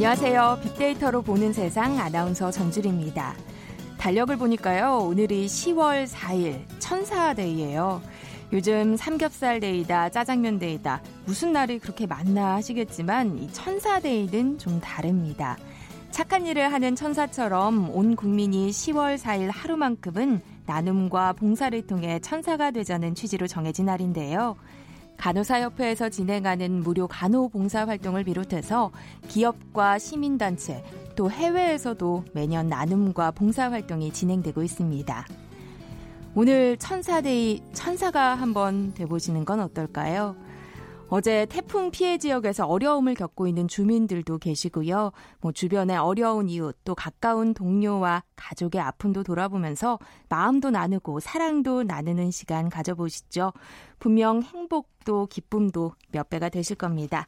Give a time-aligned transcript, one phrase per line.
[0.00, 0.60] 안녕하세요.
[0.62, 3.34] 빅데이터로 보는 세상 아나운서 전주리입니다.
[3.98, 5.00] 달력을 보니까요.
[5.00, 8.00] 오늘이 10월 4일 천사데이예요.
[8.54, 15.58] 요즘 삼겹살 데이다, 짜장면 데이다, 무슨 날이 그렇게 많나 하시겠지만 이 천사 데이는 좀 다릅니다.
[16.10, 23.46] 착한 일을 하는 천사처럼 온 국민이 10월 4일 하루만큼은 나눔과 봉사를 통해 천사가 되자는 취지로
[23.46, 24.56] 정해진 날인데요.
[25.20, 28.90] 간호사협회에서 진행하는 무료 간호봉사 활동을 비롯해서
[29.28, 30.82] 기업과 시민단체
[31.14, 35.26] 또 해외에서도 매년 나눔과 봉사 활동이 진행되고 있습니다.
[36.34, 40.36] 오늘 천사데이 천사가 한번 돼보시는 건 어떨까요?
[41.12, 45.10] 어제 태풍 피해 지역에서 어려움을 겪고 있는 주민들도 계시고요.
[45.40, 52.68] 뭐 주변의 어려운 이웃 또 가까운 동료와 가족의 아픔도 돌아보면서 마음도 나누고 사랑도 나누는 시간
[52.68, 53.52] 가져보시죠.
[53.98, 57.26] 분명 행복도 기쁨도 몇 배가 되실 겁니다.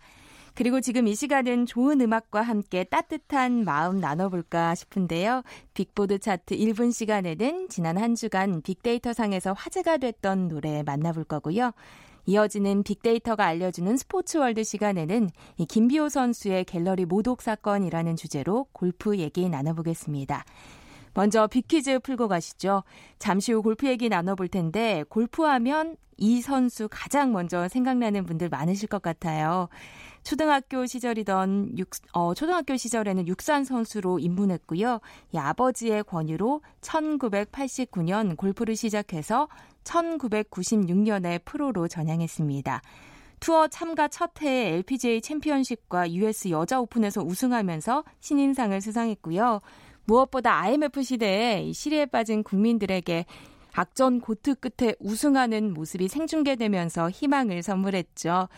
[0.55, 5.42] 그리고 지금 이 시간은 좋은 음악과 함께 따뜻한 마음 나눠볼까 싶은데요.
[5.74, 11.72] 빅보드 차트 1분 시간에는 지난 한 주간 빅데이터 상에서 화제가 됐던 노래 만나볼 거고요.
[12.27, 20.45] 이어지는 빅데이터가 알려주는 스포츠월드 시간에는 이 김비오 선수의 갤러리 모독 사건이라는 주제로 골프 얘기 나눠보겠습니다.
[21.14, 22.84] 먼저 빅퀴즈 풀고 가시죠.
[23.19, 29.03] 잠시 후 골프 얘기 나눠볼 텐데 골프하면 이 선수 가장 먼저 생각나는 분들 많으실 것
[29.03, 29.69] 같아요.
[30.23, 35.01] 초등학교 시절이던 육, 어, 초등학교 시절에는 육산 선수로 입문했고요.
[35.33, 39.48] 이 아버지의 권유로 1989년 골프를 시작해서
[39.84, 42.83] 1996년에 프로로 전향했습니다.
[43.41, 49.61] 투어 참가 첫 해에 LPGA 챔피언십과 US 여자 오픈에서 우승하면서 신인상을 수상했고요.
[50.05, 53.27] 무엇보다 IMF 시대에 시리에 빠진 국민들에게
[53.73, 58.48] 악전 고트 끝에 우승하는 모습이 생중계되면서 희망을 선물했죠.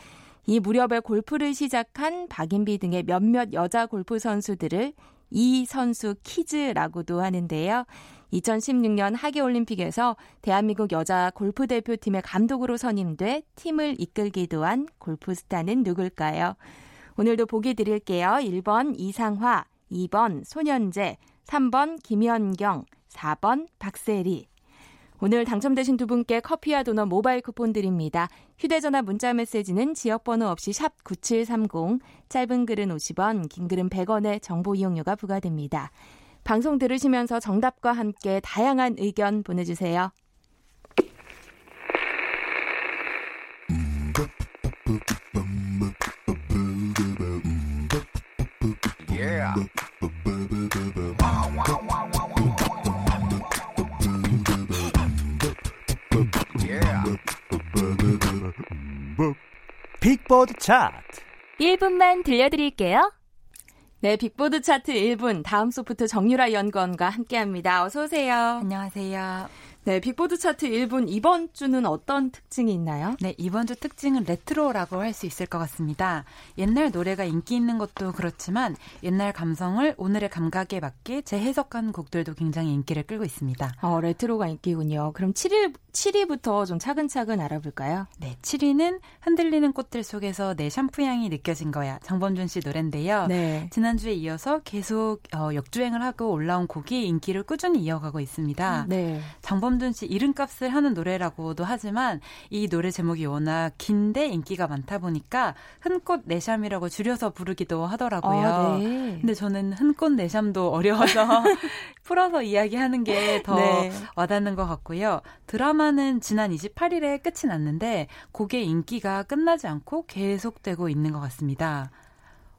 [0.46, 4.92] 이 무렵에 골프를 시작한 박인비 등의 몇몇 여자 골프 선수들을
[5.30, 7.84] 이 선수 키즈라고도 하는데요.
[8.32, 16.56] 2016년 하계올림픽에서 대한민국 여자 골프 대표팀의 감독으로 선임돼 팀을 이끌기도 한 골프 스타는 누굴까요?
[17.16, 18.38] 오늘도 보기 드릴게요.
[18.40, 21.16] 1번 이상화, 2번 손현재,
[21.46, 24.53] 3번 김연경, 4번 박세리.
[25.20, 28.28] 오늘 당첨되신 두 분께 커피와 도넛 모바일 쿠폰 드립니다.
[28.58, 35.14] 휴대전화 문자 메시지는 지역번호 없이 샵 9730, 짧은 글은 50원, 긴 글은 100원의 정보 이용료가
[35.14, 35.90] 부과됩니다.
[36.42, 40.10] 방송 들으시면서 정답과 함께 다양한 의견 보내주세요.
[60.00, 61.22] 빅보드 차트
[61.60, 63.12] 1분만 들려드릴게요.
[64.00, 67.84] 네, 빅보드 차트 1분 다음 소프트 정유라 연구원과 함께합니다.
[67.84, 68.34] 어서 오세요.
[68.60, 69.48] 안녕하세요.
[69.86, 73.16] 네, 빅보드 차트 1분 이번 주는 어떤 특징이 있나요?
[73.20, 76.24] 네, 이번 주 특징은 레트로라고 할 수 있을 것 같습니다.
[76.58, 78.74] 옛날 노래가 인기 있는 것도 그렇지만
[79.04, 83.74] 옛날 감성을 오늘의 감각에 맞게 재해석한 곡들도 굉장히 인기를 끌고 있습니다.
[83.82, 85.12] 어, 레트로가 인기군요.
[85.14, 88.08] 그럼 7위, 7위부터 좀 차근차근 알아볼까요?
[88.18, 92.00] 네, 7위는 흔들리는 꽃들 속에서 내 샴푸 향이 느껴진 거야.
[92.02, 93.26] 장범준 씨 노래인데요.
[93.28, 93.68] 네.
[93.70, 98.86] 지난주에 이어서 계속 어, 역주행을 하고 올라온 곡이 인기를 꾸준히 이어가고 있습니다.
[98.88, 99.20] 네.
[99.42, 102.20] 장범 장범준 씨 이름값을 하는 노래라고도 하지만
[102.50, 108.46] 이 노래 제목이 워낙 긴데 인기가 많다 보니까 흔꽃 내샴이라고 줄여서 부르기도 하더라고요.
[108.46, 109.18] 아, 네.
[109.20, 111.26] 근데 저는 흔꽃 내샴도 어려워서
[112.04, 113.92] 풀어서 이야기하는 게더 네.
[114.16, 115.20] 와닿는 것 같고요.
[115.46, 121.90] 드라마는 지난 28일에 끝이 났는데 곡의 인기가 끝나지 않고 계속되고 있는 것 같습니다.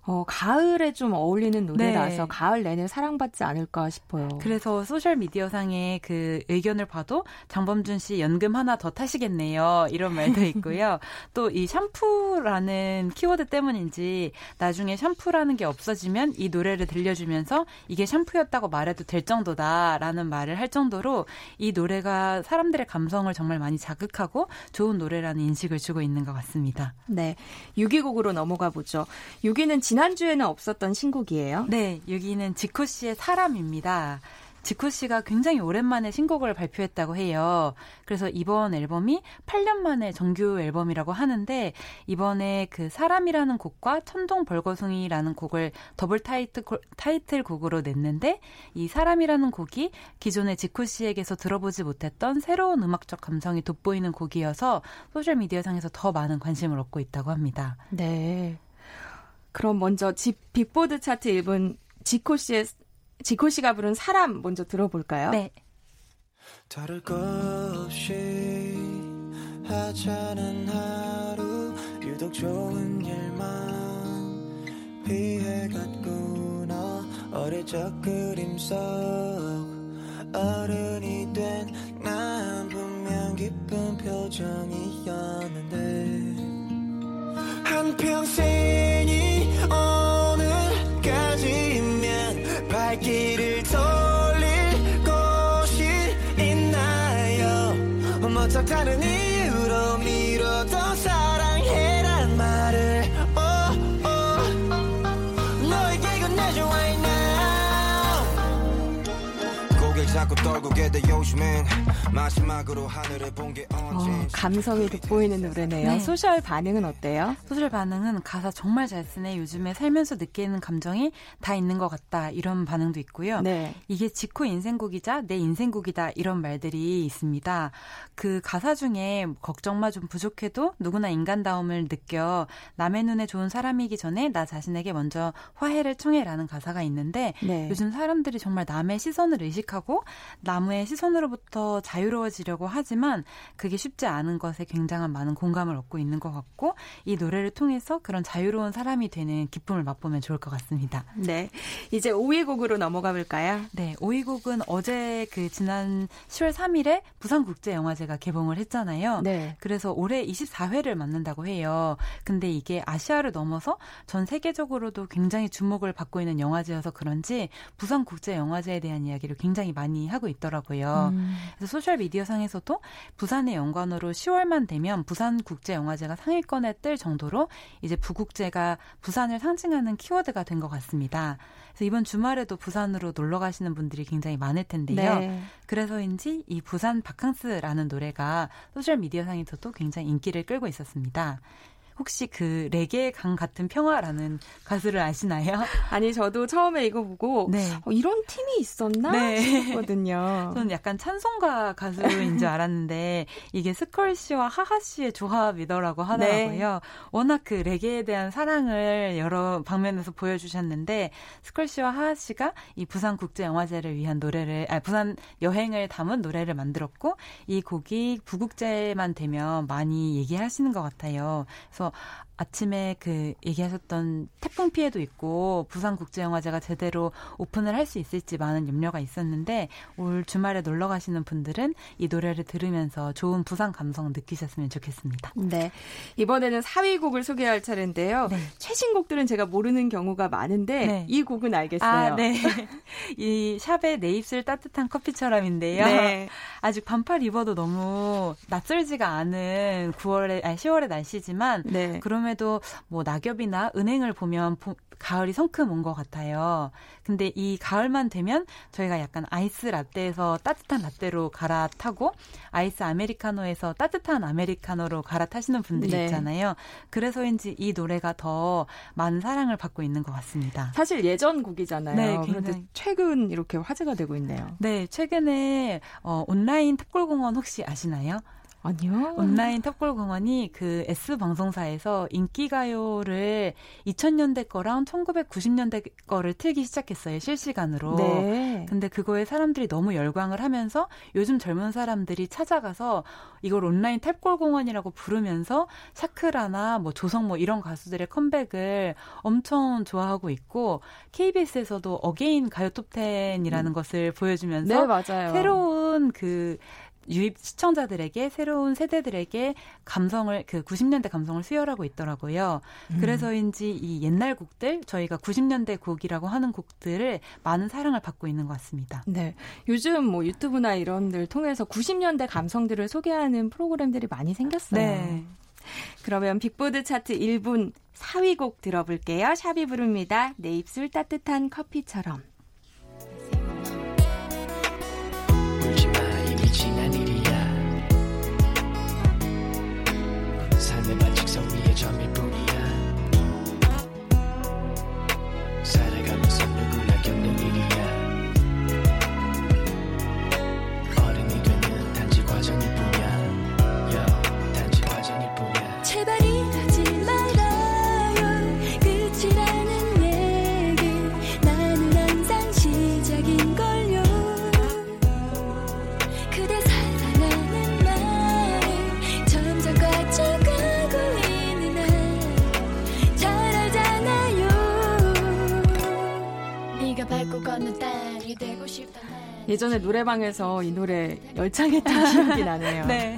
[0.06, 2.28] 어, 가을에 좀 어울리는 노래라서 네.
[2.30, 4.30] 가을 내내 사랑받지 않을까 싶어요.
[4.40, 9.88] 그래서 소셜 미디어상의 그 의견을 봐도 장범준 씨 연금 하나 더 타시겠네요.
[9.90, 11.00] 이런 말도 있고요.
[11.34, 19.06] 또 이 샴푸라는 키워드 때문인지 나중에 샴푸라는 게 없어지면 이 노래를 들려주면서 이게 샴푸였다고 말해도
[19.06, 21.26] 될 정도다라는 말을 할 정도로
[21.58, 26.94] 이 노래가 사람들의 감성을 정말 많이 자극하고 좋은 노래라는 인식을 주고 있는 것 같습니다.
[27.08, 27.36] 네.
[27.78, 29.06] 6위곡으로 넘어가 보죠.
[29.44, 31.68] 6위는 지난주에는 없었던 신곡이에요.
[31.70, 34.20] 네, 여기는 지코 씨의 사람입니다.
[34.62, 37.74] 지코 씨가 굉장히 오랜만에 신곡을 발표했다고 해요.
[38.04, 41.72] 그래서 이번 앨범이 8년 만에 정규 앨범이라고 하는데
[42.08, 46.64] 이번에 그 사람이라는 곡과 천둥 벌거숭이라는 곡을 더블 타이틀
[46.98, 48.42] 타이틀 곡으로 냈는데
[48.74, 54.82] 이 사람이라는 곡이 기존의 지코 씨에게서 들어보지 못했던 새로운 음악적 감성이 돋보이는 곡이어서
[55.14, 57.78] 소셜 미디어상에서 더 많은 관심을 얻고 있다고 합니다.
[57.92, 58.58] 네.
[59.56, 62.66] 그럼 먼저 집 빅보드 차트 1분 지코 씨의
[63.24, 65.32] 지코 씨가 부른 사람 먼저 들어볼까요?
[65.32, 65.50] 네.
[66.68, 68.76] 다를 것 없이
[69.66, 74.66] 하찮은 하루 유독 좋은 일만
[75.06, 76.74] 피해갔구나
[77.32, 78.76] 어릴 적 그림 속
[80.34, 85.76] 어른이 된 난 분명 기쁜 표정이었는데
[87.64, 88.85] 한평생
[110.56, 111.66] 떨구게 돼 요즘엔
[112.16, 115.92] 마지막으로 하늘을 본게 언제 어, 감성이 돋보이는 노래네요.
[115.92, 116.00] 네.
[116.00, 117.36] 소셜 반응은 어때요?
[117.46, 119.38] 소셜 반응은 가사 정말 잘 쓰네.
[119.38, 122.30] 요즘에 살면서 느끼는 감정이 다 있는 것 같다.
[122.32, 123.42] 이런 반응도 있고요.
[123.42, 123.76] 네.
[123.90, 126.12] 이게 지코 인생곡이자 내 인생곡이다.
[126.16, 127.72] 이런 말들이 있습니다.
[128.16, 134.46] 그 가사 중에 걱정마 좀 부족해도 누구나 인간다움을 느껴 남의 눈에 좋은 사람이기 전에 나
[134.46, 137.68] 자신에게 먼저 화해를 청해라는 가사가 있는데 네.
[137.70, 140.06] 요즘 사람들이 정말 남의 시선을 의식하고
[140.40, 143.24] 남의 시선으로부터 자유 로워지려고 하지만
[143.56, 146.76] 그게 쉽지 않은 것에 굉장한 많은 공감을 얻고 있는 것 같고
[147.06, 151.06] 이 노래를 통해서 그런 자유로운 사람이 되는 기쁨을 맛보면 좋을 것 같습니다.
[151.16, 151.50] 네.
[151.92, 153.62] 이제 5위 곡으로 넘어가 볼까요?
[153.74, 159.22] 네, 5위 곡은 어제 그 지난 10월 3일에 부산국제영화제가 개봉을 했잖아요.
[159.22, 159.56] 네.
[159.60, 161.98] 그래서 올해 24회를 맞는다고 해요.
[162.24, 163.78] 근데 이게 아시아를 넘어서
[164.08, 171.12] 전 세계적으로도 굉장히 주목을 받고 있는 영화제여서 그런지 부산국제영화제에 대한 이야기를 굉장히 많이 하고 있더라고요.
[171.14, 171.36] 음.
[171.58, 172.80] 그래서 소셜 미디어 상에서도
[173.18, 177.50] 부산의 연관으로 10월만 되면 부산 국제 영화제가 상위권에 뜰 정도로
[177.82, 181.38] 이제 부국제가 부산을 상징하는 키워드가 된 것 같습니다.
[181.70, 185.20] 그래서 이번 주말에도 부산으로 놀러 가시는 분들이 굉장히 많을 텐데요.
[185.20, 185.42] 네.
[185.66, 191.42] 그래서인지 이 부산 바캉스라는 노래가 소셜 미디어 상에서도 굉장히 인기를 끌고 있었습니다.
[191.98, 195.54] 혹시 그 레게 강 같은 평화라는 가수를 아시나요?
[195.90, 197.72] 아니 저도 처음에 이거 보고 네.
[197.86, 199.42] 어, 이런 팀이 있었나 네.
[199.42, 200.52] 싶었거든요.
[200.56, 206.72] 저는 약간 찬송가 가수인 줄 알았는데 이게 스컬 씨와 하하 씨의 조합이더라고 하더라고요.
[206.74, 206.80] 네.
[207.12, 211.12] 워낙 그 레게에 대한 사랑을 여러 방면에서 보여주셨는데
[211.44, 216.54] 스컬 씨와 하하 씨가 이 부산 국제 영화제를 위한 노래를 아 부산 여행을 담은 노래를
[216.54, 217.16] 만들었고
[217.48, 221.46] 이 곡이 부국제만 되면 많이 얘기하시는 것 같아요.
[221.70, 221.98] 그래서 또
[222.38, 229.70] 아침에 그 얘기하셨던 태풍 피해도 있고 부산국제영화제가 제대로 오픈을 할 수 있을지 많은 염려가 있었는데
[229.98, 235.34] 올 주말에 놀러 가시는 분들은 이 노래를 들으면서 좋은 부산 감성 느끼셨으면 좋겠습니다.
[235.36, 235.72] 네.
[236.18, 238.28] 이번에는 4위 곡을 소개할 차례인데요.
[238.28, 238.38] 네.
[238.58, 241.06] 최신 곡들은 제가 모르는 경우가 많은데 네.
[241.08, 241.90] 이 곡은 알겠어요.
[241.90, 242.36] 아, 네.
[243.18, 245.86] 이 샵의 내 입술 따뜻한 커피처럼인데요.
[245.86, 246.30] 네.
[246.62, 252.00] 아직 반팔 입어도 너무 낯설지가 않은 9월에 아니 10월의 날씨지만 네.
[252.26, 256.72] 그럼에도 뭐 낙엽이나 은행을 보면 보, 가을이 성큼 온 것 같아요.
[257.04, 262.14] 근데 이 가을만 되면 저희가 약간 아이스 라떼에서 따뜻한 라떼로 갈아타고
[262.50, 266.06] 아이스 아메리카노에서 따뜻한 아메리카노로 갈아타시는 분들이 네.
[266.06, 266.56] 있잖아요.
[266.90, 268.66] 그래서인지 이 노래가 더
[268.96, 270.72] 많은 사랑을 받고 있는 것 같습니다.
[270.74, 271.96] 사실 예전 곡이잖아요.
[271.96, 272.64] 네, 그런데.
[272.74, 274.56] 최근 이렇게 화제가 되고 있네요.
[274.58, 278.20] 네, 최근에 어, 온라인 탑골공원 혹시 아시나요?
[278.66, 279.14] 아니요.
[279.18, 283.54] 온라인 탑골 공원이 그 S 방송사에서 인기 가요를
[283.86, 287.96] 2000년대 거랑 1990년대 거를 틀기 시작했어요 실시간으로.
[287.96, 288.66] 네.
[288.68, 293.04] 근데 그거에 사람들이 너무 열광을 하면서 요즘 젊은 사람들이 찾아가서
[293.44, 300.82] 이걸 온라인 탑골 공원이라고 부르면서 샤크라나 뭐 조성모 이런 가수들의 컴백을 엄청 좋아하고 있고
[301.12, 305.32] KBS에서도 again 가요 톱10이라는 것을 보여주면서 네, 맞아요.
[305.32, 306.58] 새로운 그
[307.10, 312.62] 유입 시청자들에게 새로운 세대들에게 감성을 그 90년대 감성을 수혈하고 있더라고요.
[312.92, 312.98] 음.
[313.00, 319.04] 그래서인지 이 옛날 곡들 저희가 90년대 곡이라고 하는 곡들을 많은 사랑을 받고 있는 것 같습니다.
[319.08, 319.36] 네.
[319.68, 324.80] 요즘 뭐 유튜브나 이런 들 통해서 90년대 감성들을 소개하는 프로그램들이 많이 생겼어요.
[324.80, 325.24] 네.
[326.04, 329.34] 그러면 빅보드 차트 1분 4위 곡 들어볼게요.
[329.36, 330.34] 샵이 부릅니다.
[330.38, 332.22] 내 입술 따뜻한 커피처럼.
[336.56, 336.90] 울지마
[379.56, 382.86] 예전에 노래방에서 이 노래 열창했던 기억이 나네요.
[382.92, 383.18] 네.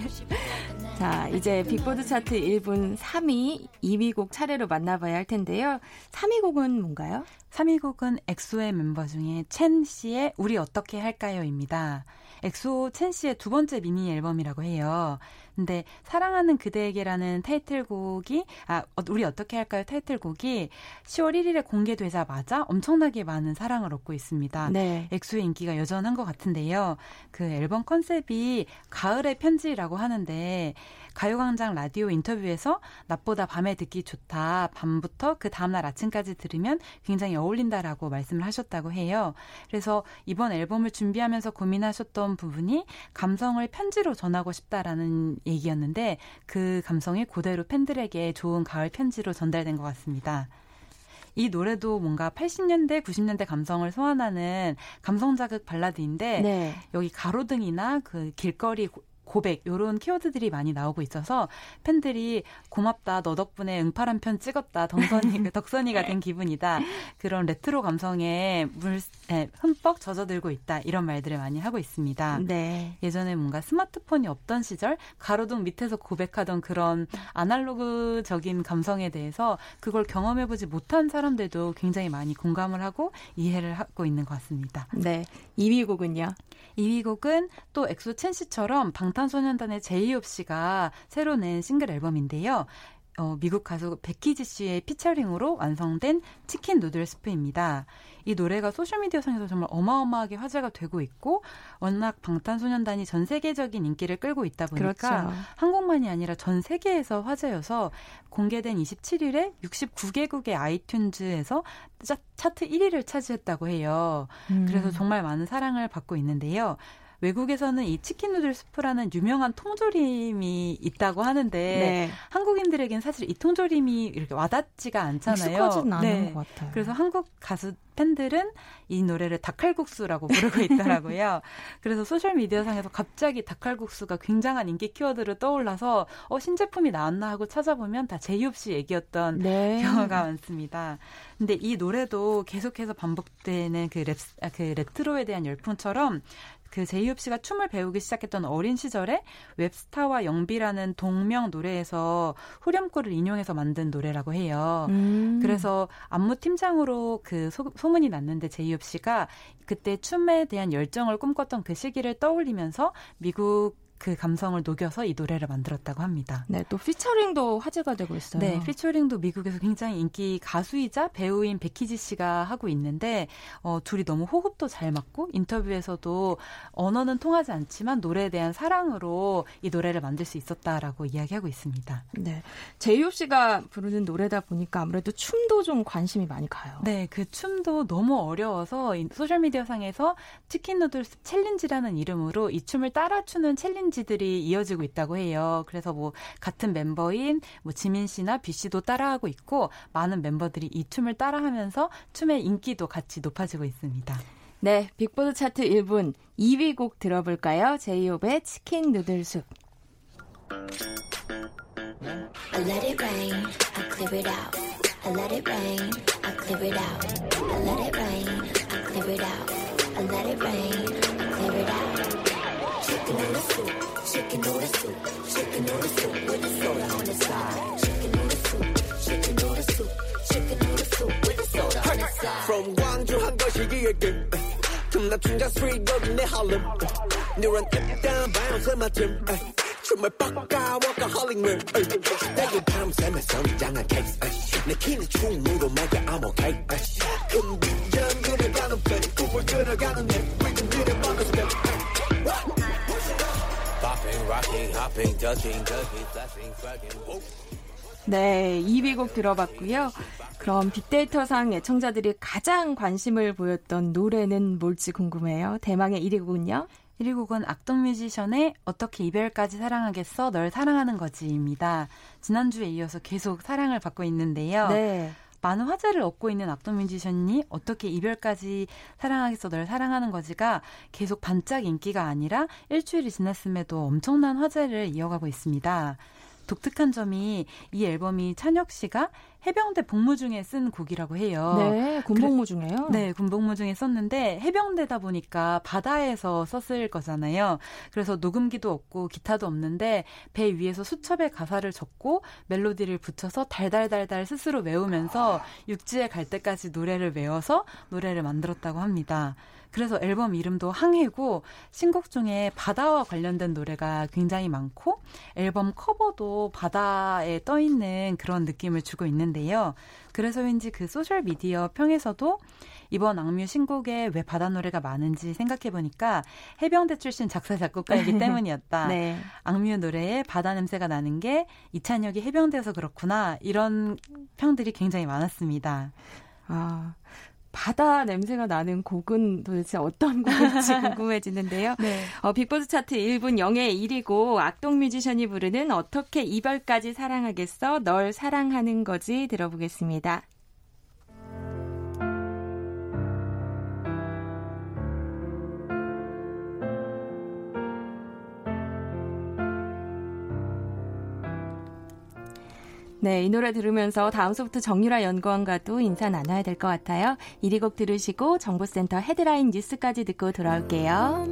[1.00, 5.80] 자, 이제 빅보드 차트 1분 3위, 2위 곡 차례로 만나봐야 할 텐데요.
[6.12, 7.26] 3위 곡은 뭔가요?
[7.52, 12.06] 3위 곡은 엑소의 멤버 중에 첸 씨의 우리 어떻게 할까요입니다.
[12.44, 15.18] 엑소 첸 씨의 두 번째 미니 앨범이라고 해요.
[15.56, 20.70] 근데 사랑하는 그대에게라는 타이틀곡이 아 어, 우리 어떻게 할까요 타이틀곡이
[21.04, 24.70] 10월 1일에 공개되자마자 엄청나게 많은 사랑을 얻고 있습니다.
[24.70, 25.08] 네.
[25.12, 26.98] 엑소의 인기가 여전한 것 같은데요.
[27.32, 30.76] 그 앨범 컨셉이 가을의 편지라고 하는데
[31.16, 34.70] 가요광장 라디오 인터뷰에서 낮보다 밤에 듣기 좋다.
[34.74, 39.34] 밤부터 그 다음날 아침까지 들으면 굉장히 어울린다라고 말씀을 하셨다고 해요.
[39.68, 48.34] 그래서 이번 앨범을 준비하면서 고민하셨던 부분이 감성을 편지로 전하고 싶다라는 얘기였는데 그 감성이 그대로 팬들에게
[48.34, 50.48] 좋은 가을 편지로 전달된 것 같습니다.
[51.38, 56.76] 이 노래도 뭔가 80년대, 90년대 감성을 소환하는 감성 자극 발라드인데 네.
[56.96, 58.90] 여기 가로등이나 그 길거리
[59.28, 61.48] 고백 요런 키워드들이 많이 나오고 있어서
[61.84, 66.80] 팬들이 고맙다 너 덕분에 응팔 한 편 찍었다 덕선이 그 덕선이가 된 기분이다
[67.18, 72.40] 그런 레트로 감성에 물 에, 흠뻑 젖어들고 있다 이런 말들을 많이 하고 있습니다.
[72.48, 72.98] 네.
[73.04, 81.10] 예전에 뭔가 스마트폰이 없던 시절 가로등 밑에서 고백하던 그런 아날로그적인 감성에 대해서 그걸 경험해보지 못한
[81.10, 84.88] 사람들도 굉장히 많이 공감을 하고 이해를 하고 있는 것 같습니다.
[84.94, 85.26] 네.
[85.58, 86.30] 2위 곡은요?
[86.78, 92.68] 2위 곡은 또 엑소 첸 씨처럼 방탄소년단의 제이홉 씨가 새로 낸 싱글 앨범인데요.
[93.20, 97.88] 어, 미국 가수 Becky G 씨의 피처링으로 완성된 Chicken Noodle Soup입니다.
[98.26, 101.44] 이 노래가 소셜미디어 상에서 정말 어마어마하게 화제가 되고 있고
[101.80, 105.34] 워낙 방탄소년단이 전 세계적인 인기를 끌고 있다 보니까 그렇죠.
[105.56, 107.90] 한국만이 아니라 전 세계에서 화제여서
[108.30, 111.64] 공개된 27일에 69개국의 아이튠즈에서
[112.36, 114.28] 차트 1위를 차지했다고 해요.
[114.52, 114.68] 음.
[114.68, 116.78] 그래서 정말 많은 사랑을 받고 있는데요.
[117.22, 122.10] 외국에서는 이 chicken noodle soup라는 유명한 통조림이 있다고 하는데 네.
[122.30, 125.58] 한국인들에겐 사실 이 통조림이 이렇게 와닿지가 않잖아요.
[126.02, 126.34] 네.
[126.34, 126.72] 것 같아요.
[126.74, 128.52] 그래서 한국 가수 팬들은
[128.88, 131.42] 이 노래를 닭칼국수라고 부르고 있더라고요.
[131.82, 138.08] 그래서 소셜 미디어 상에서 갑자기 닭칼국수가 굉장한 인기 키워드로 떠올라서 어 신제품이 나왔나 하고 찾아보면
[138.08, 139.82] 다 제이홉 씨 얘기였던 네.
[139.82, 141.00] 경우가 많습니다.
[141.38, 146.22] 근데 이 노래도 계속해서 반복되는 그 랩, 아, 그 레트로에 대한 열풍처럼
[146.70, 149.24] 그 제이홉 씨가 춤을 배우기 시작했던 어린 시절에
[149.58, 154.88] Webstar와 Young B라는 동명 노래에서 후렴구를 인용해서 만든 노래라고 해요.
[154.90, 155.40] 음.
[155.42, 159.28] 그래서 안무 팀장으로 그 소, 소문이 났는데 제이홉 씨가
[159.66, 166.02] 그때 춤에 대한 열정을 꿈꿨던 그 시기를 떠올리면서 미국 그 감성을 녹여서 이 노래를 만들었다고
[166.02, 166.46] 합니다.
[166.48, 168.40] 네, 또 피처링도 화제가 되고 있어요.
[168.40, 173.28] 네, 피처링도 미국에서 굉장히 인기 가수이자 배우인 Becky G 씨가 하고 있는데
[173.62, 176.38] 어, 둘이 너무 호흡도 잘 맞고 인터뷰에서도
[176.72, 182.04] 언어는 통하지 않지만 노래에 대한 사랑으로 이 노래를 만들 수 있었다라고 이야기하고 있습니다.
[182.20, 182.44] 네,
[182.80, 186.80] 제이홉 씨가 부르는 노래다 보니까 아무래도 춤도 좀 관심이 많이 가요.
[186.84, 190.16] 네, 그 춤도 너무 어려워서 소셜 미디어 상에서
[190.48, 195.64] Chicken Noodle Soup 챌린지라는 이름으로 이 춤을 따라 추는 챌린지 챌린지들이 이어지고 있다고 해요.
[195.68, 201.16] 그래서 뭐 같은 멤버인 뭐 지민 씨나 비 씨도 따라하고 있고 많은 멤버들이 이 춤을
[201.16, 204.18] 따라하면서 춤의 인기도 같이 높아지고 있습니다.
[204.60, 207.78] 네, 빅보드 차트 1분 2위 곡 들어볼까요?
[207.78, 209.46] 제이홉의 치킨 누들 숲.
[212.54, 213.34] I let it rain,
[213.76, 214.58] I clear it out.
[215.04, 215.92] I let it rain,
[216.24, 217.06] I clear it out.
[217.36, 218.28] I let it rain,
[218.72, 219.52] I clear it out.
[219.98, 221.07] I let it rain,
[223.07, 223.71] Chicken noodle soup,
[224.13, 224.97] chicken noodle soup,
[225.35, 227.79] chicken noodle soup with the soda on the side.
[227.83, 228.67] Chicken noodle soup,
[229.05, 229.91] chicken noodle soup,
[230.31, 232.45] chicken noodle soup with the soda on the side.
[232.47, 234.31] From Gwangju 한 거시기에 그
[234.91, 236.63] 틈나 충자 street 여기 내 Harlem.
[237.39, 239.25] 누런 입단 bounce 맞춤.
[239.83, 241.59] 춤을 빡까 워커홀릭물
[242.37, 244.19] 내게 밤샘에 성장한 케이스
[244.65, 246.67] 내 키는 충무로 막아 I'm okay
[247.29, 251.49] 금비전 그려가는 편 꿈을 그려가는 내 리듬들의 번호 스텝
[258.06, 259.92] 네, 2위 곡 들어봤고요.
[260.40, 265.58] 그럼 빅데이터상 애청자들이 가장 관심을 보였던 노래는 뭘지 궁금해요.
[265.62, 266.68] 대망의 1위 곡은요?
[267.02, 271.90] 1위 곡은 악동 뮤지션의 어떻게 이별까지 사랑하겠어 널 사랑하는 거지입니다.
[272.22, 274.70] 지난주에 이어서 계속 사랑을 받고 있는데요.
[274.70, 275.12] 네.
[275.42, 278.68] 많은 화제를 얻고 있는 악동 뮤지션이 어떻게 이별까지
[278.98, 285.98] 사랑하겠어 널 사랑하는 거지가 계속 반짝 인기가 아니라 일주일이 지났음에도 엄청난 화제를 이어가고 있습니다.
[286.48, 289.10] 독특한 점이 이 앨범이 찬혁 씨가
[289.46, 291.56] 해병대 복무 중에 쓴 곡이라고 해요.
[291.58, 292.90] 네, 군복무 중에요.
[292.92, 297.60] 네, 군복무 중에 썼는데 해병대다 보니까 바다에서 썼을 거잖아요.
[297.92, 305.42] 그래서 녹음기도 없고 기타도 없는데 배 위에서 수첩에 가사를 적고 멜로디를 붙여서 달달달달 스스로 외우면서
[305.68, 309.36] 육지에 갈 때까지 노래를 외워서 노래를 만들었다고 합니다.
[309.72, 315.02] 그래서 앨범 이름도 항해고 신곡 중에 바다와 관련된 노래가 굉장히 많고
[315.36, 319.74] 앨범 커버도 바다에 떠 있는 그런 느낌을 주고 있는데요.
[320.14, 322.40] 그래서인지 그 소셜 미디어 평에서도
[322.90, 326.24] 이번 악뮤 신곡에 왜 바다 노래가 많은지 생각해 보니까
[326.62, 328.88] 해병대 출신 작사 작곡가이기 때문이었다.
[328.88, 329.18] 네.
[329.44, 333.98] 악뮤 노래에 바다 냄새가 나는 게 이찬혁이 해병대에서 그렇구나 이런
[334.38, 335.92] 평들이 굉장히 많았습니다.
[336.48, 336.96] 아.
[337.58, 341.76] 바다 냄새가 나는 곡은 도대체 어떤 곡일지 궁금해지는데요.
[341.80, 342.04] 네.
[342.22, 349.28] 어, 빅보드 차트 1분 0의 1이고 악동 뮤지션이 부르는 어떻게 이별까지 사랑하겠어 널 사랑하는 거지
[349.28, 350.22] 들어보겠습니다.
[363.00, 367.16] 네, 이 노래 들으면서 다음 소부터 정유라 연구원과도 인사 나눠야 될 것 같아요.
[367.44, 371.26] 1위 곡 들으시고 정보센터 헤드라인 뉴스까지 듣고 돌아올게요.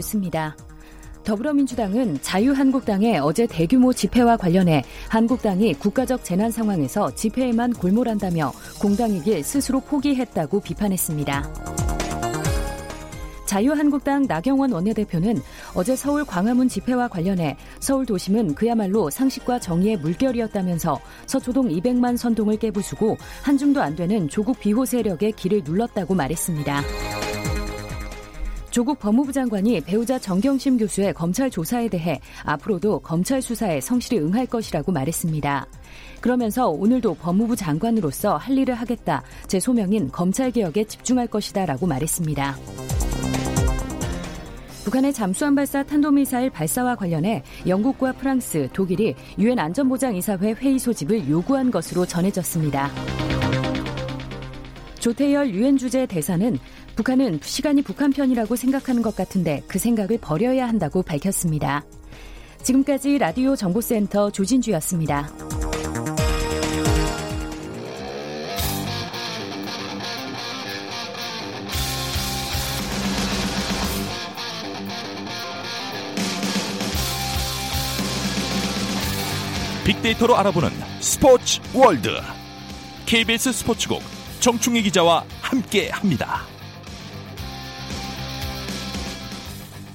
[0.00, 0.56] 뉴스입니다.
[1.24, 10.60] 더불어민주당은 자유한국당의 어제 대규모 집회와 관련해 한국당이 국가적 재난 상황에서 집회에만 골몰한다며 공당이길 스스로 포기했다고
[10.60, 11.52] 비판했습니다.
[13.44, 15.42] 자유한국당 나경원 원내대표는
[15.74, 23.18] 어제 서울 광화문 집회와 관련해 서울 도심은 그야말로 상식과 정의의 물결이었다면서 서초동 200만 선동을 깨부수고
[23.42, 26.82] 한 줌도 안 되는 조국 비호 세력의 길을 눌렀다고 말했습니다.
[28.70, 34.92] 조국 법무부 장관이 배우자 정경심 교수의 검찰 조사에 대해 앞으로도 검찰 수사에 성실히 응할 것이라고
[34.92, 35.66] 말했습니다.
[36.20, 39.22] 그러면서 오늘도 법무부 장관으로서 할 일을 하겠다.
[39.48, 41.66] 제 소명인 검찰개혁에 집중할 것이다.
[41.66, 42.56] 라고 말했습니다.
[44.84, 52.06] 북한의 잠수함 발사 탄도미사일 발사와 관련해 영국과 프랑스, 독일이 유엔 안전보장이사회 회의 소집을 요구한 것으로
[52.06, 52.90] 전해졌습니다.
[55.00, 56.58] 조태열 유엔 주재 대사는
[56.96, 61.84] 북한은 시간이 북한 편이라고 생각하는 것 같은데 그 생각을 버려야 한다고 밝혔습니다.
[62.62, 65.30] 지금까지 라디오 정보센터 조진주였습니다.
[79.84, 82.10] 빅데이터로 알아보는 스포츠 월드
[83.06, 84.02] KBS 스포츠국
[84.38, 86.59] 정충희 기자와 함께합니다.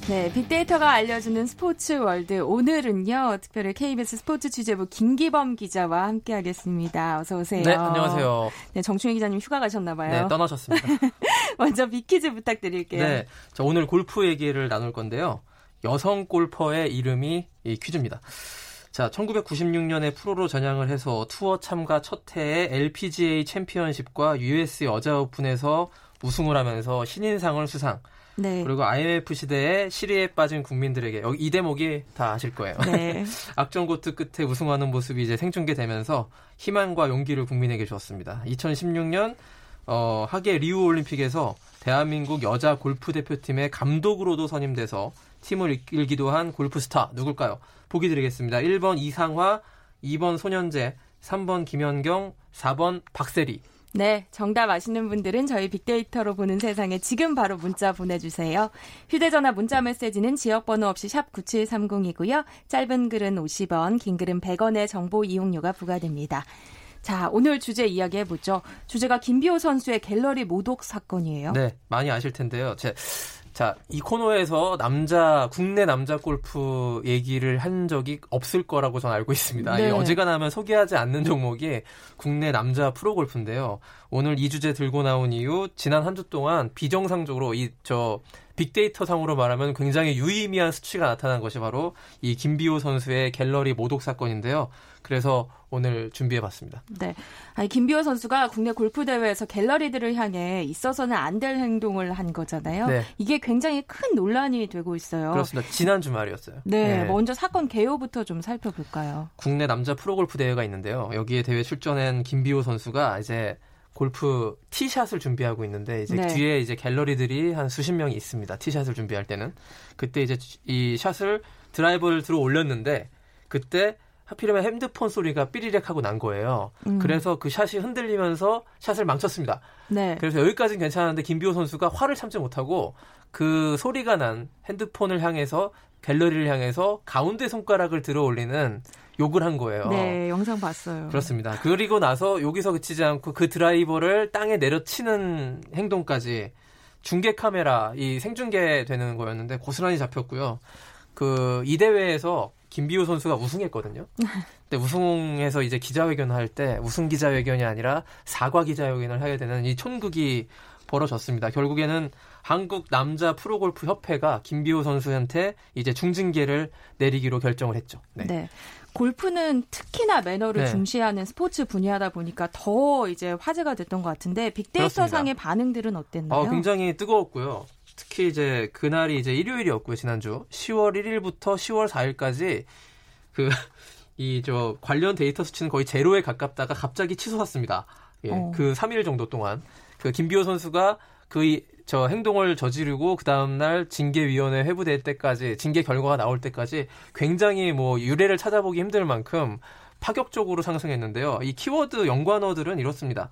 [0.08, 2.40] 네, 빅데이터가 알려주는 스포츠 월드.
[2.40, 7.22] 오늘은요, 특별히 KBS 스포츠 취재부 김기범 기자와 함께하겠습니다.
[7.22, 7.64] 어서 오세요.
[7.64, 8.52] 네, 안녕하세요.
[8.74, 10.12] 네, 정충희 기자님 휴가 가셨나봐요.
[10.12, 10.88] 네, 떠나셨습니다.
[11.58, 13.04] 먼저 빅퀴즈 부탁드릴게요.
[13.04, 15.42] 네, 자, 오늘 골프 얘기를 나눌 건데요.
[15.84, 18.22] 여성 골퍼의 이름이 이 퀴즈입니다.
[18.92, 25.90] 자, 1996년에 프로로 전향을 해서 투어 참가 첫 해에 LPGA 챔피언십과 US 여자 오픈에서
[26.22, 28.02] 우승을 하면서 신인상을 수상.
[28.38, 28.64] 네.
[28.64, 32.76] 그리고 IMF 시대에 실의에 빠진 국민들에게 여기 이 대목이 다 아실 거예요.
[32.86, 33.26] 네.
[33.56, 38.44] 악전고투 끝에 우승하는 모습이 이제 생중계되면서 희망과 용기를 국민에게 주었습니다.
[38.46, 39.36] 2016년
[39.88, 47.12] 어, 하계 리우 올림픽에서 대한민국 여자 골프 대표팀의 감독으로도 선임돼서 팀을 이끌기도 한 골프 스타
[47.14, 47.60] 누굴까요?
[47.90, 48.58] 보기 드리겠습니다.
[48.58, 49.62] 1번 이상화,
[50.04, 53.62] 2번 손현재, 3번 김연경, 4번 박세리.
[53.98, 58.70] 네, 정답 아시는 분들은 저희 빅데이터로 보는 세상에 지금 바로 문자 보내주세요.
[59.08, 62.44] 휴대전화 문자 메시지는 지역번호 없이 샵 9730이고요.
[62.68, 66.44] 짧은 글은 50원, 긴 글은 100원의 정보 이용료가 부과됩니다.
[67.06, 68.64] 자, 오늘 주제 이야기 해 보죠.
[68.88, 71.52] 주제가 김비호 선수의 갤러리 모독 사건이에요.
[71.52, 72.76] 네, 많이 아실 텐데요.
[72.80, 72.96] 제,
[73.54, 79.78] 자, 이 코너에서 남자, 국내 남자 골프 얘기를 한 적이 없을 거라고 저는 알고 있습니다.
[79.78, 79.92] 네.
[79.92, 81.82] 어지간하면 소개하지 않는 종목이
[82.18, 83.82] 국내 남자 프로 골프인데요.
[84.10, 88.20] 오늘 이 주제 들고 나온 이유, 지난 한 주 동안 비정상적으로 이, 저,
[88.56, 94.70] 빅데이터 상으로 말하면 굉장히 유의미한 수치가 나타난 것이 바로 이 김비호 선수의 갤러리 모독 사건인데요.
[95.06, 96.82] 그래서 오늘 준비해봤습니다.
[97.00, 97.14] 네,
[97.54, 102.88] 아니, 김비호 선수가 국내 골프 대회에서 갤러리들을 향해 있어서는 안 될 행동을 한 거잖아요.
[102.88, 103.04] 네.
[103.18, 105.32] 이게 굉장히 큰 논란이 되고 있어요.
[105.32, 105.70] 그렇습니다.
[105.70, 106.62] 지난 주말이었어요.
[106.64, 109.30] 네, 네, 먼저 사건 개요부터 좀 살펴볼까요?
[109.36, 111.12] 국내 남자 프로골프 대회가 있는데요.
[111.14, 113.58] 여기에 대회 출전한 김비호 선수가 이제
[113.94, 116.28] 골프 티샷을 준비하고 있는데 이제 네.
[116.28, 118.56] 뒤에 이제 갤러리들이 한 수십 명이 있습니다.
[118.58, 119.54] 티샷을 준비할 때는
[119.98, 121.42] 그때 이제 이 샷을
[121.74, 123.10] 드라이버를 들어 올렸는데
[123.50, 126.72] 그때 하필이면 핸드폰 소리가 삐리렉 하고 난 거예요.
[126.88, 127.00] 음.
[127.00, 129.62] 그래서 그 샷이 흔들리면서 샷을 망쳤습니다.
[129.88, 130.18] 네.
[130.20, 132.96] 그래서 여기까지는 괜찮은데 김비호 선수가 화를 참지 못하고
[133.32, 138.82] 그 소리가 난 핸드폰을 향해서 갤러리를 향해서 가운데 손가락을 들어 올리는
[139.20, 139.88] 욕을 한 거예요.
[139.90, 141.08] 네, 영상 봤어요.
[141.08, 141.58] 그렇습니다.
[141.62, 146.52] 그리고 나서 여기서 그치지 않고 그 드라이버를 땅에 내려치는 행동까지
[147.02, 150.60] 중계 카메라 이 생중계 되는 거였는데 고스란히 잡혔고요.
[151.14, 154.06] 그 이 대회에서 김비호 선수가 우승했거든요.
[154.68, 160.50] 근데 우승해서 이제 기자회견할 때 우승 기자회견이 아니라 사과 기자회견을 하게 되는 이 촌극이
[160.86, 161.52] 벌어졌습니다.
[161.52, 162.12] 결국에는
[162.42, 168.02] 한국 남자 프로골프 협회가 김비호 선수한테 이제 중징계를 내리기로 결정을 했죠.
[168.14, 168.26] 네.
[168.26, 168.50] 네.
[168.92, 170.70] 골프는 특히나 매너를 네.
[170.70, 176.42] 중시하는 스포츠 분야다 보니까 더 이제 화제가 됐던 것 같은데 빅데이터 상의 반응들은 어땠나요?
[176.42, 177.66] 어, 굉장히 뜨거웠고요.
[177.96, 180.46] 특히 이제 그날이 이제 일요일이었고요, 지난주.
[180.50, 182.66] 10월 1일부터 10월 4일까지
[183.32, 183.50] 그,
[184.18, 187.86] 이, 저, 관련 데이터 수치는 거의 제로에 가깝다가 갑자기 치솟았습니다.
[188.26, 188.52] 예, 어.
[188.56, 189.62] 그 3일 정도 동안.
[190.00, 196.18] 그 김비호 선수가 그, 저 행동을 저지르고 그 다음 날 징계위원회 회부될 때까지 징계 결과가
[196.18, 199.60] 나올 때까지 굉장히 뭐 유래를 찾아보기 힘들 만큼
[200.00, 201.40] 파격적으로 상승했는데요.
[201.44, 203.30] 이 키워드 연관어들은 이렇습니다.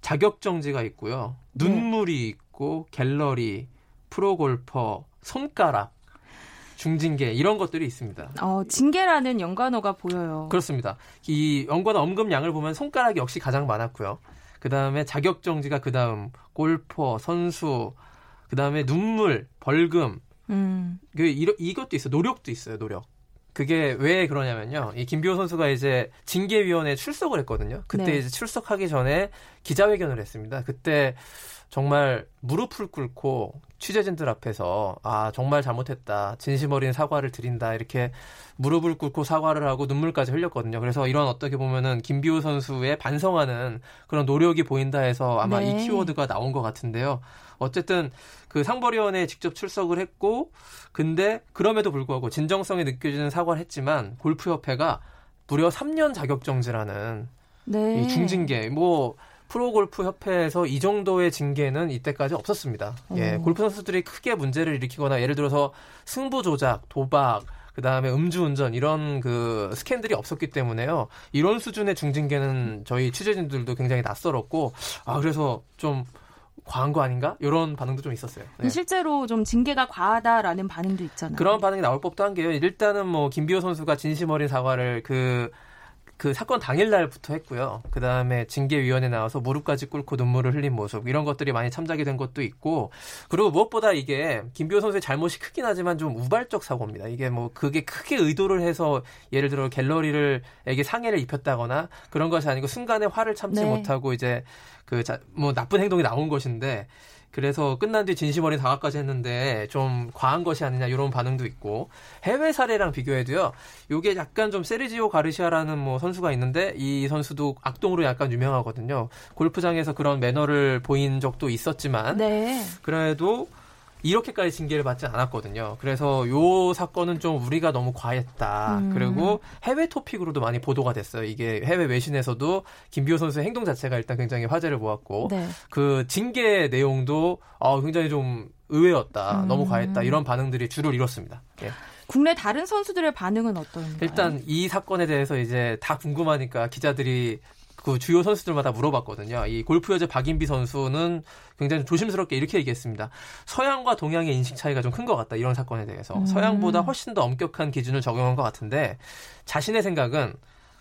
[0.00, 1.36] 자격정지가 있고요.
[1.52, 1.68] 네.
[1.68, 3.66] 눈물이 있고 갤러리,
[4.10, 5.92] 프로골퍼, 손가락,
[6.76, 8.30] 중징계 이런 것들이 있습니다.
[8.40, 10.48] 어, 징계라는 연관어가 보여요.
[10.48, 10.96] 그렇습니다.
[11.26, 14.18] 이 연관어 언급량을 보면 손가락이 역시 가장 많았고요.
[14.60, 17.92] 그 다음에 자격 정지가 그 다음 골퍼, 선수,
[18.48, 20.20] 그 다음에 눈물, 벌금.
[20.50, 21.00] 음.
[21.16, 22.08] 그 이러, 이것도 있어.
[22.08, 22.78] 노력도 있어요.
[22.78, 23.04] 노력.
[23.52, 24.92] 그게 왜 그러냐면요.
[24.96, 27.84] 이 김비호 선수가 이제 징계위원회에 출석을 했거든요.
[27.86, 28.18] 그때 네.
[28.18, 29.30] 이제 출석하기 전에
[29.62, 30.62] 기자회견을 했습니다.
[30.64, 31.14] 그때
[31.72, 38.12] 정말 무릎을 꿇고 취재진들 앞에서 아 정말 잘못했다 진심 어린 사과를 드린다 이렇게
[38.56, 40.80] 무릎을 꿇고 사과를 하고 눈물까지 흘렸거든요.
[40.80, 45.70] 그래서 이런 어떻게 보면은 김비호 선수의 반성하는 그런 노력이 보인다 해서 아마 네.
[45.70, 47.22] 이 키워드가 나온 것 같은데요.
[47.56, 48.10] 어쨌든
[48.48, 50.52] 그 상벌위원회에 직접 출석을 했고
[50.92, 55.00] 근데 그럼에도 불구하고 진정성이 느껴지는 사과를 했지만 골프협회가
[55.46, 57.28] 무려 3년 자격정지라는
[57.64, 58.02] 네.
[58.02, 59.16] 이 중징계 뭐
[59.52, 62.94] 프로골프 협회에서 이 정도의 징계는 이때까지 없었습니다.
[63.16, 63.42] 예, 음.
[63.42, 65.74] 골프 선수들이 크게 문제를 일으키거나 예를 들어서
[66.06, 71.08] 승부 조작, 도박, 그 다음에 음주운전 이런 그 스캔들이 없었기 때문에요.
[71.32, 74.72] 이런 수준의 중징계는 저희 취재진들도 굉장히 낯설었고,
[75.04, 76.04] 아, 그래서 좀
[76.64, 77.36] 과한 거 아닌가?
[77.38, 78.46] 이런 반응도 좀 있었어요.
[78.56, 78.70] 네.
[78.70, 81.36] 실제로 좀 징계가 과하다라는 반응도 있잖아요.
[81.36, 82.52] 그런 반응이 나올 법도 한 게요.
[82.52, 85.50] 일단은 뭐 김비호 선수가 진심 어린 사과를 그
[86.22, 87.82] 그 사건 당일날부터 했고요.
[87.90, 92.42] 그 다음에 징계위원회 나와서 무릎까지 꿇고 눈물을 흘린 모습 이런 것들이 많이 참작이 된 것도
[92.42, 92.92] 있고
[93.28, 97.08] 그리고 무엇보다 이게 김비호 선수의 잘못이 크긴 하지만 좀 우발적 사고입니다.
[97.08, 102.68] 이게 뭐 그게 크게 의도를 해서 예를 들어 갤러리를 에게 상해를 입혔다거나 그런 것이 아니고
[102.68, 103.68] 순간에 화를 참지 네.
[103.68, 104.44] 못하고 이제
[104.84, 106.86] 그 뭐 나쁜 행동이 나온 것인데
[107.32, 111.88] 그래서 끝난 뒤 진심 어린 사과까지 했는데 좀 과한 것이 아니냐 이런 반응도 있고
[112.24, 113.52] 해외 사례랑 비교해도요.
[113.90, 119.08] 요게 약간 좀 세르지오 가르시아라는 뭐 선수가 있는데 이 선수도 악동으로 약간 유명하거든요.
[119.34, 122.62] 골프장에서 그런 매너를 보인 적도 있었지만 네.
[122.82, 123.48] 그래도
[124.02, 125.76] 이렇게까지 징계를 받지 않았거든요.
[125.80, 128.78] 그래서 요 사건은 좀 우리가 너무 과했다.
[128.78, 128.90] 음.
[128.92, 131.24] 그리고 해외 토픽으로도 많이 보도가 됐어요.
[131.24, 135.48] 이게 해외 외신에서도 김비호 선수의 행동 자체가 일단 굉장히 화제를 모았고 네.
[135.70, 139.42] 그 징계 내용도 어, 굉장히 좀 의외였다.
[139.42, 139.48] 음.
[139.48, 140.02] 너무 과했다.
[140.02, 141.42] 이런 반응들이 주를 이뤘습니다.
[141.62, 141.70] 예.
[142.06, 143.94] 국내 다른 선수들의 반응은 어떤가요?
[144.00, 147.40] 일단 이 사건에 대해서 이제 다 궁금하니까 기자들이
[147.82, 149.46] 그 주요 선수들마다 물어봤거든요.
[149.46, 151.22] 이 골프 여자 박인비 선수는
[151.58, 153.10] 굉장히 조심스럽게 이렇게 얘기했습니다.
[153.46, 155.36] 서양과 동양의 인식 차이가 좀 큰 것 같다.
[155.36, 156.14] 이런 사건에 대해서.
[156.14, 156.26] 음.
[156.26, 158.98] 서양보다 훨씬 더 엄격한 기준을 적용한 것 같은데
[159.46, 160.34] 자신의 생각은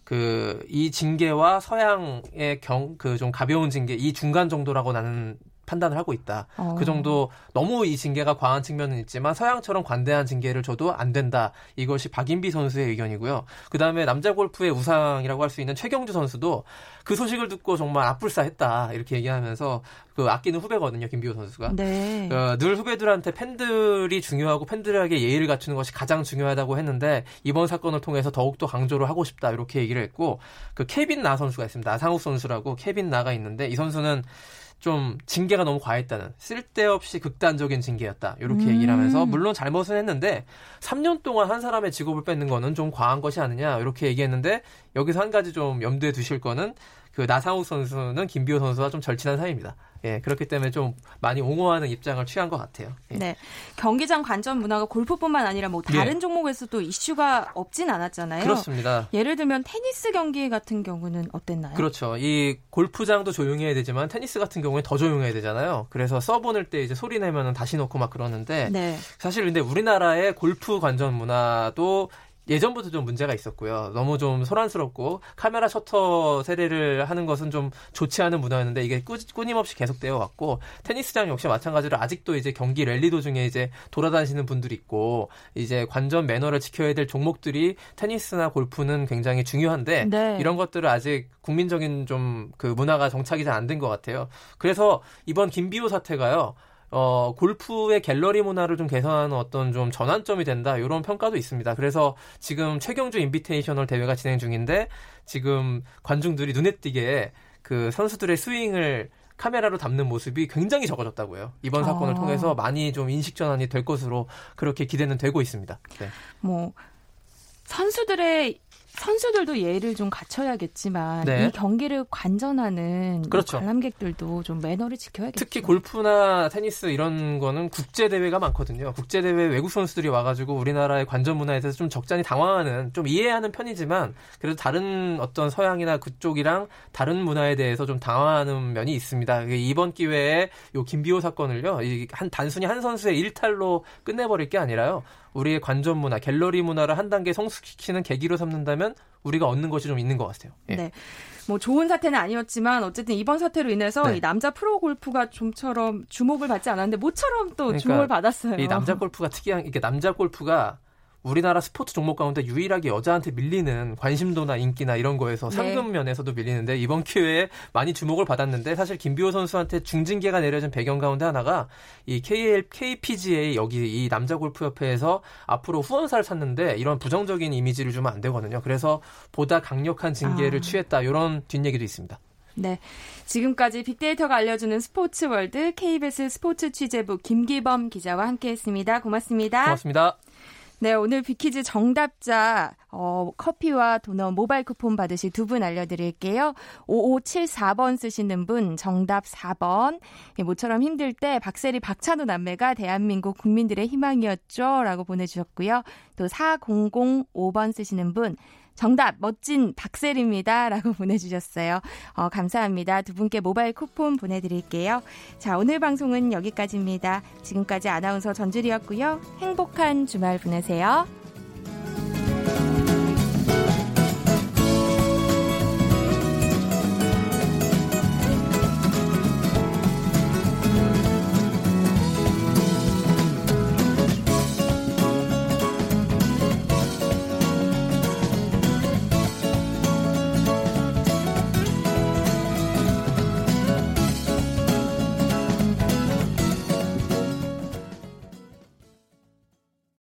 [0.04, 5.38] 그 이 징계와 서양의 경 그 좀 가벼운 징계 이 중간 정도라고 나는
[5.72, 6.48] 판단을 하고 있다.
[6.58, 6.76] 어.
[6.78, 11.54] 그 정도 너무 이 징계가 과한 측면은 있지만 서양처럼 관대한 징계를 줘도 안 된다.
[11.78, 13.46] 이것이 박인비 선수의 의견이고요.
[13.70, 16.64] 그 다음에 남자 골프의 우상이라고 할 수 있는 최경주 선수도
[17.04, 19.84] 그 소식을 듣고 정말 앞불싸했다 이렇게 얘기하면서
[20.16, 22.30] 그 아끼는 후배거든요 김비호 선수가 네.
[22.32, 28.32] 어, 늘 후배들한테 팬들이 중요하고 팬들에게 예의를 갖추는 것이 가장 중요하다고 했는데 이번 사건을 통해서
[28.32, 30.40] 더욱더 강조를 하고 싶다 이렇게 얘기를 했고
[30.74, 34.24] 그 케빈 나 선수가 있습니다 나상욱 선수라고 케빈 나가 있는데 이 선수는
[34.82, 38.70] 좀 징계가 너무 과했다는 쓸데없이 극단적인 징계였다 이렇게 음.
[38.70, 40.44] 얘기를 하면서 물론 잘못은 했는데
[40.80, 44.64] 3년 동안 한 사람의 직업을 뺏는 거는 좀 과한 것이 아니냐 이렇게 얘기했는데
[44.96, 46.74] 여기서 한 가지 좀 염두에 두실 거는
[47.14, 49.76] 그 나상욱 선수는 김비호 선수와 좀 절친한 사이입니다.
[50.04, 52.94] 예, 그렇기 때문에 좀 많이 옹호하는 입장을 취한 것 같아요.
[53.12, 53.18] 예.
[53.18, 53.36] 네.
[53.76, 56.20] 경기장 관전 문화가 골프뿐만 아니라 뭐 다른 예.
[56.20, 58.44] 종목에서도 이슈가 없진 않았잖아요.
[58.44, 59.08] 그렇습니다.
[59.14, 61.76] 예를 들면 테니스 경기 같은 경우는 어땠나요?
[61.76, 62.18] 그렇죠.
[62.18, 65.88] 이 골프장도 조용해야 되지만 테니스 같은 경우에 더 조용해야 되잖아요.
[65.90, 68.98] 그래서 서브낼 때 이제 소리 내면은 다시 놓고 막 그러는데 네.
[69.20, 72.10] 사실 근데 우리나라의 골프 관전 문화도
[72.50, 73.92] 예전부터 좀 문제가 있었고요.
[73.94, 79.76] 너무 좀 소란스럽고 카메라 셔터 세례를 하는 것은 좀 좋지 않은 문화였는데 이게 꾸, 끊임없이
[79.76, 85.86] 계속되어 왔고 테니스장 역시 마찬가지로 아직도 이제 경기 랠리 도중에 이제 돌아다니시는 분들이 있고 이제
[85.90, 90.38] 관전 매너를 지켜야 될 종목들이 테니스나 골프는 굉장히 중요한데 네.
[90.40, 94.28] 이런 것들을 아직 국민적인 좀 그 문화가 정착이 잘 안 된 것 같아요.
[94.58, 96.56] 그래서 이번 김비호 사태가요.
[96.92, 101.76] 어, 골프의 갤러리 문화를 좀 개선하는 어떤 좀 전환점이 된다 이런 평가도 있습니다.
[101.76, 104.90] 그래서 지금 최경주 인비테이셔널 대회가 진행 중인데
[105.26, 111.54] 지금 관중들이 눈에 띄게 그 선수들의 스윙을 카메라로 담는 모습이 굉장히 적어졌다고요.
[111.64, 112.16] 이번 사건을 아.
[112.16, 115.80] 통해서 많이 좀 인식 전환이 될 것으로 그렇게 기대는 되고 있습니다.
[116.00, 116.10] 네.
[116.42, 116.74] 뭐
[117.64, 118.60] 선수들의
[118.94, 121.46] 선수들도 예의를 좀 갖춰야겠지만 네.
[121.48, 123.58] 이 경기를 관전하는 그렇죠.
[123.60, 125.44] 관람객들도 좀 매너를 지켜야겠죠.
[125.44, 128.94] 특히 골프나 테니스 이런 거는 국제 대회가 많거든요.
[128.94, 134.14] 국제 대회 외국 선수들이 와가지고 우리나라의 관전 문화에 대해서 좀 적잖이 당황하는 좀 이해하는 편이지만
[134.40, 139.44] 그래도 다른 어떤 서양이나 그쪽이랑 다른 문화에 대해서 좀 당황하는 면이 있습니다.
[139.44, 141.80] 이번 기회에 요 김비호 사건을요,
[142.12, 145.04] 한 단순히 한 선수의 일탈로 끝내버릴 게 아니라요.
[145.34, 148.81] 우리의 관전 문화, 갤러리 문화를 한 단계 성숙시키는 계기로 삼는다면
[149.24, 150.54] 우리가 얻는 것이 좀 있는 것 같아요.
[150.70, 150.76] 예.
[150.76, 150.92] 네.
[151.48, 154.18] 뭐 좋은 사태는 아니었지만 어쨌든 이번 사태로 인해서 네.
[154.18, 158.56] 이 남자 프로 골프가 좀처럼 주목을 받지 않았는데 모처럼 또 그러니까 주목을 받았어요.
[158.56, 160.80] 이 남자 골프가 특이한 이게 남자 골프가
[161.24, 165.56] 우리나라 스포츠 종목 가운데 유일하게 여자한테 밀리는 관심도나 인기나 이런 거에서 네.
[165.56, 171.26] 상금 면에서도 밀리는데 이번 기회에 많이 주목을 받았는데 사실 김비호 선수한테 중징계가 내려진 배경 가운데
[171.26, 171.68] 하나가
[172.06, 178.12] 이 KL KPGA 여기 이 남자 골프 협회에서 앞으로 후원사를 찾는데 이런 부정적인 이미지를 주면
[178.14, 178.62] 안 되거든요.
[178.62, 180.62] 그래서 보다 강력한 징계를 아.
[180.62, 182.20] 취했다 이런 뒷얘기도 있습니다.
[182.56, 182.80] 네.
[183.26, 189.02] 지금까지 빅데이터가 알려주는 스포츠 월드 KBS 스포츠 취재부 김기범 기자와 함께 했습니다.
[189.02, 189.64] 고맙습니다.
[189.64, 190.18] 고맙습니다.
[190.84, 196.56] 네, 오늘 빅퀴즈 정답자 어, 커피와 도넛 모바일 쿠폰 받으실 두 분 알려드릴게요.
[196.88, 200.00] 5574번 쓰시는 분 정답 4번.
[200.40, 204.82] 예, 모처럼 힘들 때 박세리 박찬호 남매가 대한민국 국민들의 희망이었죠.
[204.84, 205.84] 라고 보내주셨고요.
[206.16, 208.36] 또 4005번 쓰시는 분
[208.76, 210.70] 정답 멋진 박셀입니다.
[210.70, 211.80] 라고 보내주셨어요.
[212.14, 213.02] 어, 감사합니다.
[213.02, 215.02] 두 분께 모바일 쿠폰 보내드릴게요.
[215.40, 217.22] 자 오늘 방송은 여기까지입니다.
[217.44, 219.22] 지금까지 아나운서 전주리였고요.
[219.40, 221.08] 행복한 주말 보내세요.